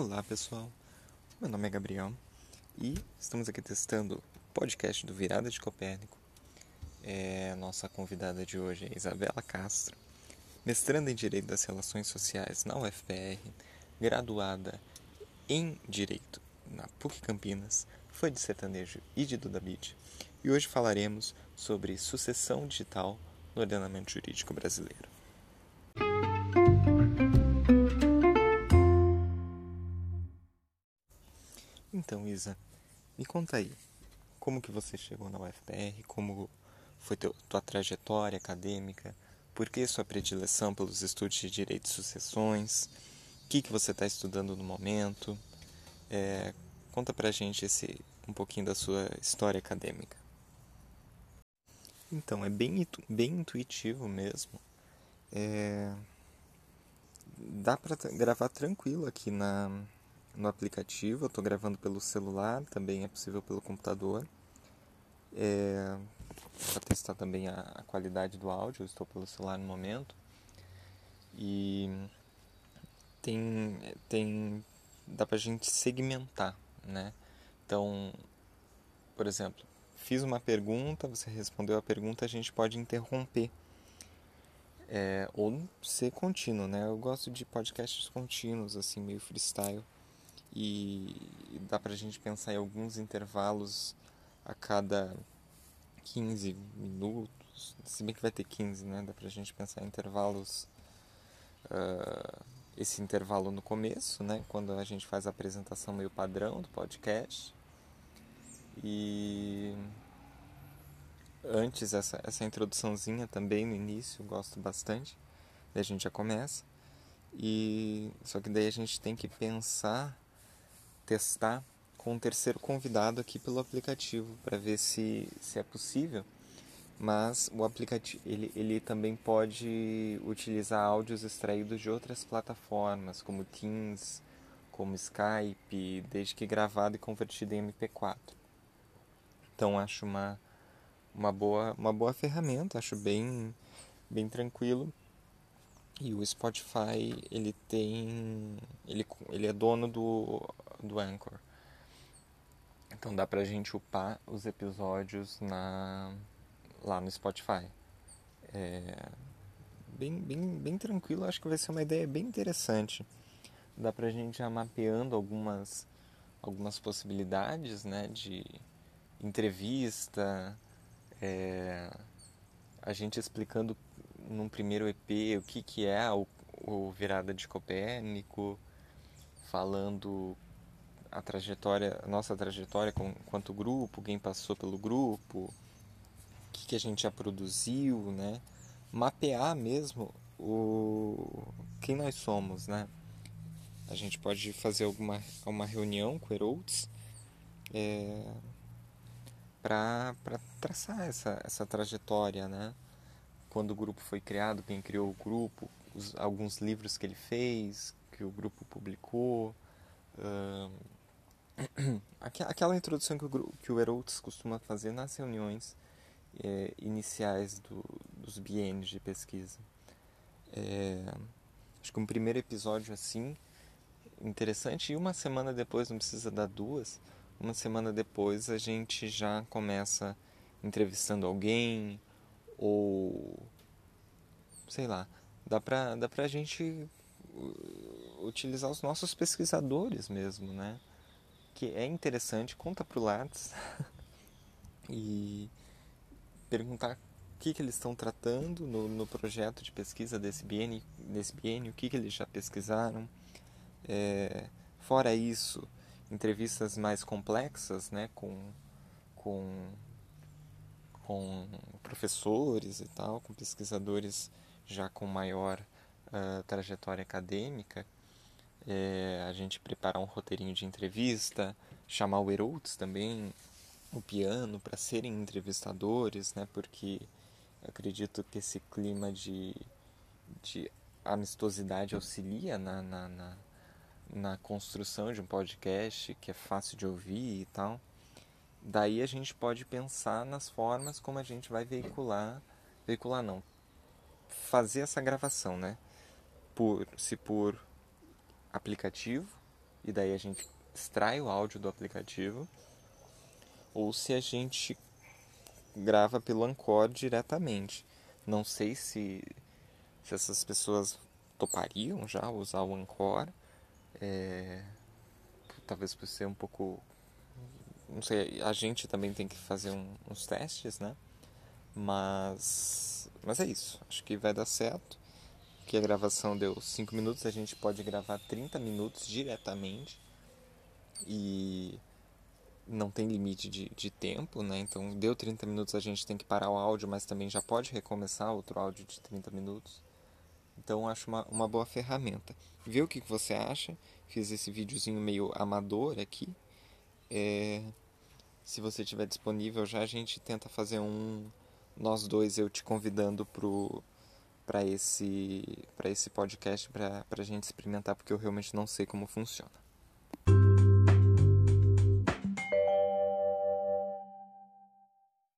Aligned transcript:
Olá 0.00 0.22
pessoal, 0.22 0.70
meu 1.40 1.50
nome 1.50 1.66
é 1.66 1.70
Gabriel 1.70 2.12
e 2.80 2.94
estamos 3.18 3.48
aqui 3.48 3.60
testando 3.60 4.14
o 4.14 4.54
podcast 4.54 5.04
do 5.04 5.12
Virada 5.12 5.50
de 5.50 5.60
Copérnico. 5.60 6.16
É, 7.02 7.56
nossa 7.56 7.88
convidada 7.88 8.46
de 8.46 8.60
hoje 8.60 8.86
é 8.86 8.96
Isabela 8.96 9.42
Castro, 9.44 9.96
mestranda 10.64 11.10
em 11.10 11.16
Direito 11.16 11.46
das 11.46 11.64
Relações 11.64 12.06
Sociais 12.06 12.64
na 12.64 12.78
UFPR, 12.78 13.40
graduada 14.00 14.80
em 15.48 15.76
Direito 15.88 16.40
na 16.70 16.86
PUC 17.00 17.20
Campinas, 17.20 17.84
foi 18.12 18.30
de 18.30 18.38
sertanejo 18.38 19.00
e 19.16 19.26
de 19.26 19.36
Duda 19.36 19.58
Beat, 19.58 19.96
e 20.44 20.50
hoje 20.52 20.68
falaremos 20.68 21.34
sobre 21.56 21.98
sucessão 21.98 22.68
digital 22.68 23.18
no 23.52 23.62
ordenamento 23.62 24.12
jurídico 24.12 24.54
brasileiro. 24.54 25.17
Então, 31.98 32.28
Isa, 32.28 32.56
me 33.18 33.26
conta 33.26 33.56
aí, 33.56 33.72
como 34.38 34.62
que 34.62 34.70
você 34.70 34.96
chegou 34.96 35.28
na 35.28 35.40
UFPR, 35.40 36.00
como 36.06 36.48
foi 37.00 37.16
teu, 37.16 37.34
tua 37.48 37.60
trajetória 37.60 38.36
acadêmica, 38.36 39.12
por 39.52 39.68
que 39.68 39.84
sua 39.84 40.04
predileção 40.04 40.72
pelos 40.72 41.02
estudos 41.02 41.36
de 41.36 41.50
direito 41.50 41.82
de 41.82 41.88
sucessões, 41.88 42.88
o 43.44 43.48
que, 43.48 43.60
que 43.60 43.72
você 43.72 43.90
está 43.90 44.06
estudando 44.06 44.54
no 44.54 44.62
momento, 44.62 45.36
é, 46.08 46.54
conta 46.92 47.12
pra 47.12 47.32
gente 47.32 47.64
esse, 47.64 48.00
um 48.28 48.32
pouquinho 48.32 48.66
da 48.66 48.76
sua 48.76 49.10
história 49.20 49.58
acadêmica. 49.58 50.16
Então, 52.12 52.44
é 52.44 52.48
bem, 52.48 52.86
bem 53.08 53.40
intuitivo 53.40 54.06
mesmo. 54.06 54.60
É, 55.32 55.92
dá 57.36 57.76
para 57.76 57.96
gravar 58.12 58.48
tranquilo 58.48 59.04
aqui 59.04 59.32
na, 59.32 59.68
no 60.38 60.48
aplicativo. 60.48 61.24
Eu 61.24 61.26
estou 61.26 61.42
gravando 61.42 61.76
pelo 61.76 62.00
celular, 62.00 62.62
também 62.66 63.04
é 63.04 63.08
possível 63.08 63.42
pelo 63.42 63.60
computador. 63.60 64.26
É, 65.34 65.98
para 66.72 66.80
testar 66.80 67.14
também 67.14 67.48
a, 67.48 67.60
a, 67.74 67.82
qualidade 67.82 68.38
do 68.38 68.48
áudio, 68.48 68.82
eu 68.82 68.86
estou 68.86 69.06
pelo 69.06 69.26
celular 69.26 69.58
no 69.58 69.64
momento. 69.64 70.14
E 71.34 71.90
tem, 73.20 73.78
tem 74.08 74.64
dá 75.06 75.26
para 75.26 75.36
a 75.36 75.40
gente 75.40 75.70
segmentar, 75.70 76.56
né? 76.84 77.12
Então, 77.66 78.14
por 79.16 79.26
exemplo, 79.26 79.64
fiz 79.96 80.22
uma 80.22 80.40
pergunta, 80.40 81.06
você 81.08 81.28
respondeu 81.28 81.76
a 81.76 81.82
pergunta, 81.82 82.24
a 82.24 82.28
gente 82.28 82.52
pode 82.52 82.78
interromper. 82.78 83.50
É, 84.90 85.28
ou 85.34 85.68
ser 85.82 86.10
contínuo, 86.12 86.66
né? 86.66 86.86
Eu 86.86 86.96
gosto 86.96 87.30
de 87.30 87.44
podcasts 87.44 88.08
contínuos, 88.08 88.74
assim, 88.74 89.02
meio 89.02 89.20
freestyle 89.20 89.84
e 90.60 91.14
dá 91.70 91.78
pra 91.78 91.94
gente 91.94 92.18
pensar 92.18 92.52
em 92.52 92.56
alguns 92.56 92.98
intervalos 92.98 93.94
a 94.44 94.52
cada 94.54 95.14
15 96.02 96.56
minutos, 96.74 97.76
se 97.84 98.02
bem 98.02 98.12
que 98.12 98.20
vai 98.20 98.32
ter 98.32 98.42
15, 98.42 98.84
né? 98.84 99.04
Dá 99.06 99.14
pra 99.14 99.28
gente 99.28 99.54
pensar 99.54 99.84
em 99.84 99.86
intervalos. 99.86 100.66
Uh, 101.66 102.44
esse 102.76 103.00
intervalo 103.00 103.52
no 103.52 103.62
começo, 103.62 104.24
né? 104.24 104.44
Quando 104.48 104.72
a 104.72 104.82
gente 104.82 105.06
faz 105.06 105.28
a 105.28 105.30
apresentação 105.30 105.94
meio 105.94 106.10
padrão 106.10 106.60
do 106.60 106.68
podcast. 106.70 107.54
E 108.82 109.76
antes 111.44 111.94
essa, 111.94 112.20
essa 112.24 112.44
introduçãozinha 112.44 113.28
também 113.28 113.64
no 113.64 113.76
início, 113.76 114.24
gosto 114.24 114.58
bastante. 114.58 115.16
Daí 115.72 115.82
a 115.82 115.84
gente 115.84 116.02
já 116.02 116.10
começa. 116.10 116.64
E 117.32 118.10
só 118.24 118.40
que 118.40 118.48
daí 118.48 118.66
a 118.66 118.72
gente 118.72 119.00
tem 119.00 119.14
que 119.14 119.28
pensar 119.28 120.18
testar 121.08 121.64
com 121.96 122.12
um 122.12 122.18
terceiro 122.18 122.58
convidado 122.58 123.18
aqui 123.18 123.38
pelo 123.38 123.58
aplicativo 123.58 124.28
para 124.44 124.58
ver 124.58 124.76
se, 124.76 125.26
se 125.40 125.58
é 125.58 125.62
possível. 125.62 126.22
Mas 127.00 127.50
o 127.54 127.64
aplicativo 127.64 128.22
ele, 128.26 128.52
ele 128.54 128.78
também 128.78 129.16
pode 129.16 130.20
utilizar 130.24 130.84
áudios 130.84 131.24
extraídos 131.24 131.80
de 131.80 131.88
outras 131.88 132.24
plataformas, 132.24 133.22
como 133.22 133.42
Teams, 133.44 134.20
como 134.70 134.94
Skype, 134.94 136.04
desde 136.10 136.34
que 136.34 136.46
gravado 136.46 136.96
e 136.96 136.98
convertido 136.98 137.54
em 137.54 137.72
MP4. 137.72 138.16
Então 139.54 139.78
acho 139.78 140.04
uma, 140.04 140.38
uma, 141.14 141.32
boa, 141.32 141.74
uma 141.78 141.92
boa 141.92 142.12
ferramenta, 142.12 142.78
acho 142.78 142.96
bem, 142.96 143.54
bem 144.10 144.28
tranquilo. 144.28 144.92
E 146.00 146.12
o 146.14 146.24
Spotify 146.24 147.16
ele 147.30 147.52
tem 147.66 148.56
ele, 148.86 149.06
ele 149.30 149.46
é 149.46 149.52
dono 149.52 149.88
do 149.88 150.42
do 150.82 150.98
Anchor. 150.98 151.38
Então 152.92 153.14
dá 153.14 153.26
pra 153.26 153.44
gente 153.44 153.76
upar 153.76 154.20
os 154.26 154.46
episódios 154.46 155.40
na, 155.40 156.14
lá 156.82 157.00
no 157.00 157.10
Spotify. 157.10 157.68
É, 158.52 159.08
bem, 159.88 160.20
bem, 160.20 160.58
bem 160.58 160.78
tranquilo, 160.78 161.24
acho 161.24 161.40
que 161.40 161.48
vai 161.48 161.58
ser 161.58 161.70
uma 161.70 161.82
ideia 161.82 162.06
bem 162.06 162.24
interessante. 162.24 163.06
Dá 163.76 163.92
pra 163.92 164.10
gente 164.10 164.38
já 164.38 164.50
mapeando 164.50 165.14
algumas, 165.14 165.86
algumas 166.42 166.78
possibilidades 166.78 167.84
né, 167.84 168.08
de 168.08 168.44
entrevista, 169.20 170.58
é, 171.20 171.90
a 172.82 172.92
gente 172.92 173.18
explicando 173.18 173.76
num 174.28 174.48
primeiro 174.48 174.88
EP 174.88 175.38
o 175.38 175.42
que, 175.42 175.62
que 175.62 175.86
é 175.86 176.10
o, 176.10 176.26
o 176.52 176.90
Virada 176.90 177.34
de 177.34 177.46
Copérnico, 177.46 178.58
falando 179.50 180.36
a 181.10 181.22
trajetória, 181.22 182.00
a 182.02 182.06
nossa 182.06 182.36
trajetória 182.36 182.92
quanto 183.26 183.52
grupo, 183.52 184.02
quem 184.02 184.18
passou 184.18 184.54
pelo 184.54 184.78
grupo, 184.78 185.38
o 185.38 185.52
que, 186.52 186.66
que 186.66 186.76
a 186.76 186.80
gente 186.80 187.02
já 187.02 187.10
produziu, 187.10 188.12
né? 188.12 188.40
Mapear 188.92 189.54
mesmo 189.54 190.14
o 190.38 191.46
quem 191.80 191.96
nós 191.96 192.14
somos, 192.14 192.66
né? 192.66 192.88
A 193.88 193.94
gente 193.94 194.18
pode 194.18 194.52
fazer 194.52 194.84
alguma 194.84 195.22
uma 195.46 195.64
reunião 195.64 196.18
com 196.18 196.34
Herolds 196.34 196.88
é, 197.72 198.24
para 199.62 200.14
traçar 200.60 201.08
essa, 201.08 201.40
essa 201.44 201.66
trajetória, 201.66 202.48
né? 202.48 202.74
Quando 203.50 203.70
o 203.70 203.74
grupo 203.74 204.00
foi 204.00 204.20
criado, 204.20 204.62
quem 204.62 204.82
criou 204.82 205.10
o 205.10 205.24
grupo, 205.24 205.68
os, 205.94 206.14
alguns 206.16 206.58
livros 206.58 206.98
que 206.98 207.06
ele 207.06 207.14
fez, 207.14 207.94
que 208.12 208.24
o 208.24 208.30
grupo 208.30 208.64
publicou, 208.66 209.54
aquela 212.20 212.76
introdução 212.76 213.18
que 213.18 213.24
o, 213.24 213.52
que 213.62 213.72
o 213.72 213.80
Herolds 213.80 214.20
costuma 214.20 214.58
fazer 214.58 214.92
nas 214.92 215.16
reuniões 215.16 215.76
é, 216.42 216.72
iniciais 216.78 217.58
do, 217.58 217.84
dos 218.16 218.38
biênios 218.38 218.88
de 218.88 219.00
pesquisa. 219.00 219.58
É, 220.52 221.04
acho 221.82 221.92
que 221.92 222.00
um 222.00 222.06
primeiro 222.06 222.38
episódio 222.38 222.92
assim, 222.92 223.36
interessante, 224.20 224.92
e 224.92 224.96
uma 224.96 225.12
semana 225.12 225.52
depois, 225.52 225.90
não 225.90 225.98
precisa 225.98 226.30
dar 226.30 226.46
duas, 226.46 227.00
uma 227.40 227.54
semana 227.54 227.92
depois 227.92 228.50
a 228.50 228.58
gente 228.58 229.08
já 229.08 229.44
começa 229.50 230.16
entrevistando 230.62 231.26
alguém, 231.26 232.00
ou 232.56 233.38
sei 234.68 234.86
lá, 234.86 235.06
dá 235.46 235.60
pra, 235.60 235.94
dá 235.94 236.08
pra 236.08 236.26
gente 236.26 236.88
utilizar 238.20 238.70
os 238.70 238.82
nossos 238.82 239.14
pesquisadores 239.14 240.08
mesmo, 240.08 240.52
né? 240.52 240.78
Que 241.58 241.74
é 241.74 241.84
interessante, 241.84 242.54
conta 242.54 242.84
pro 242.84 243.02
Lattes 243.02 243.52
e 244.88 245.50
perguntar 246.48 246.96
o 247.34 247.38
que, 247.40 247.52
que 247.52 247.60
eles 247.60 247.74
estão 247.74 247.96
tratando 247.96 248.64
no, 248.64 248.86
no 248.86 249.04
projeto 249.08 249.60
de 249.64 249.72
pesquisa 249.72 250.20
desse 250.20 250.44
biênio, 250.44 250.80
desse 250.96 251.34
biênio 251.34 251.72
o 251.72 251.74
que, 251.74 251.90
que 251.90 251.96
eles 251.96 252.14
já 252.14 252.24
pesquisaram. 252.26 253.08
É, 253.88 254.48
fora 254.78 255.12
isso, 255.16 255.66
entrevistas 256.12 256.78
mais 256.78 257.02
complexas 257.02 257.90
né, 257.90 258.08
com, 258.14 258.52
com, 259.16 259.66
com 260.92 261.48
professores 261.82 262.78
e 262.78 262.86
tal, 262.86 263.20
com 263.20 263.34
pesquisadores 263.34 264.30
já 264.64 264.88
com 264.88 265.08
maior 265.08 265.60
uh, 266.06 266.40
trajetória 266.44 267.02
acadêmica 267.02 267.84
é, 268.68 269.24
a 269.26 269.32
gente 269.32 269.58
preparar 269.58 270.00
um 270.00 270.04
roteirinho 270.04 270.52
de 270.52 270.66
entrevista, 270.66 271.56
chamar 271.86 272.20
o 272.20 272.30
Herolds 272.30 272.76
também, 272.76 273.32
o 273.90 274.02
piano, 274.02 274.60
para 274.60 274.76
serem 274.76 275.22
entrevistadores, 275.22 276.34
né? 276.34 276.46
Porque 276.52 277.00
acredito 277.66 278.22
que 278.30 278.38
esse 278.38 278.60
clima 278.70 279.10
de, 279.10 279.54
de 280.42 280.70
amistosidade 281.02 281.94
auxilia 281.94 282.58
na, 282.58 282.82
na, 282.82 283.08
na, 283.08 283.36
na 284.12 284.36
construção 284.36 285.14
de 285.14 285.22
um 285.22 285.26
podcast 285.26 286.14
que 286.20 286.30
é 286.30 286.34
fácil 286.34 286.76
de 286.76 286.86
ouvir 286.86 287.40
e 287.40 287.44
tal. 287.46 287.80
Daí 288.60 289.00
a 289.00 289.06
gente 289.06 289.34
pode 289.34 289.64
pensar 289.64 290.26
nas 290.26 290.50
formas 290.50 291.00
como 291.00 291.18
a 291.18 291.22
gente 291.22 291.48
vai 291.48 291.64
veicular, 291.64 292.42
veicular 292.86 293.22
não, 293.22 293.42
fazer 294.28 294.80
essa 294.80 295.00
gravação, 295.00 295.56
né? 295.56 295.78
Por, 296.54 296.86
se 296.98 297.16
por 297.16 297.56
aplicativo 298.52 299.28
e 299.84 299.92
daí 299.92 300.12
a 300.12 300.18
gente 300.18 300.46
extrai 300.74 301.20
o 301.20 301.28
áudio 301.28 301.58
do 301.58 301.68
aplicativo, 301.68 302.48
ou 303.74 303.92
se 303.92 304.12
a 304.12 304.20
gente 304.20 304.76
grava 305.76 306.20
pelo 306.20 306.44
Anchor 306.44 306.88
diretamente. 306.88 307.84
Não 308.26 308.44
sei 308.44 308.74
se, 308.74 309.22
se 310.04 310.14
essas 310.14 310.44
pessoas 310.44 310.98
topariam 311.38 312.06
já 312.06 312.28
usar 312.28 312.62
o 312.62 312.74
Anchor. 312.74 313.28
É, 314.00 314.62
talvez 315.66 315.94
por 315.94 316.06
ser 316.06 316.26
um 316.26 316.34
pouco. 316.34 316.82
Não 317.88 318.02
sei, 318.02 318.40
a 318.42 318.52
gente 318.52 318.86
também 318.86 319.14
tem 319.14 319.26
que 319.26 319.36
fazer 319.36 319.70
um, 319.70 319.94
uns 320.10 320.26
testes, 320.26 320.78
né? 320.78 320.94
Mas, 321.74 323.08
mas 323.22 323.40
é 323.40 323.46
isso. 323.46 323.80
Acho 323.88 324.04
que 324.04 324.16
vai 324.16 324.34
dar 324.34 324.44
certo. 324.44 324.97
Que 325.68 325.76
a 325.76 325.80
gravação 325.80 326.34
deu 326.34 326.58
5 326.58 326.96
minutos, 326.96 327.26
a 327.26 327.30
gente 327.30 327.54
pode 327.54 327.82
gravar 327.82 328.18
30 328.20 328.58
minutos 328.58 329.06
diretamente. 329.06 330.00
E 331.06 331.78
não 332.66 332.90
tem 332.90 333.06
limite 333.06 333.50
de, 333.50 333.70
de 333.76 333.90
tempo, 333.90 334.42
né? 334.42 334.58
Então 334.60 334.98
deu 334.98 335.14
30 335.14 335.44
minutos, 335.44 335.74
a 335.74 335.80
gente 335.80 336.06
tem 336.06 336.16
que 336.16 336.24
parar 336.24 336.48
o 336.48 336.56
áudio, 336.56 336.88
mas 336.88 337.04
também 337.04 337.28
já 337.28 337.42
pode 337.42 337.70
recomeçar 337.70 338.32
outro 338.32 338.58
áudio 338.58 338.86
de 338.86 338.98
30 338.98 339.30
minutos. 339.30 339.82
Então 340.56 340.88
acho 340.88 341.06
uma, 341.06 341.26
uma 341.26 341.46
boa 341.46 341.66
ferramenta. 341.66 342.34
Vê 342.66 342.80
o 342.80 342.88
que, 342.88 343.02
você 343.02 343.34
acha. 343.34 343.76
Fiz 344.06 344.30
esse 344.30 344.50
videozinho 344.50 344.98
meio 344.98 345.30
amador 345.34 345.98
aqui. 346.00 346.34
É, 347.10 347.62
se 348.42 348.62
você 348.62 348.86
tiver 348.86 349.06
disponível 349.06 349.66
já, 349.66 349.80
a 349.80 349.86
gente 349.86 350.18
tenta 350.18 350.48
fazer 350.48 350.78
um 350.78 351.30
nós 351.76 352.08
dois 352.08 352.38
eu 352.38 352.48
te 352.48 352.64
convidando 352.64 353.26
pro 353.26 353.84
para 354.48 354.64
esse 354.64 355.44
esse 355.84 356.08
podcast 356.08 356.70
para 356.70 357.04
a 357.18 357.22
gente 357.22 357.42
experimentar 357.42 357.94
porque 357.94 358.14
eu 358.14 358.16
realmente 358.16 358.56
não 358.56 358.66
sei 358.66 358.86
como 358.86 359.06
funciona. 359.06 359.67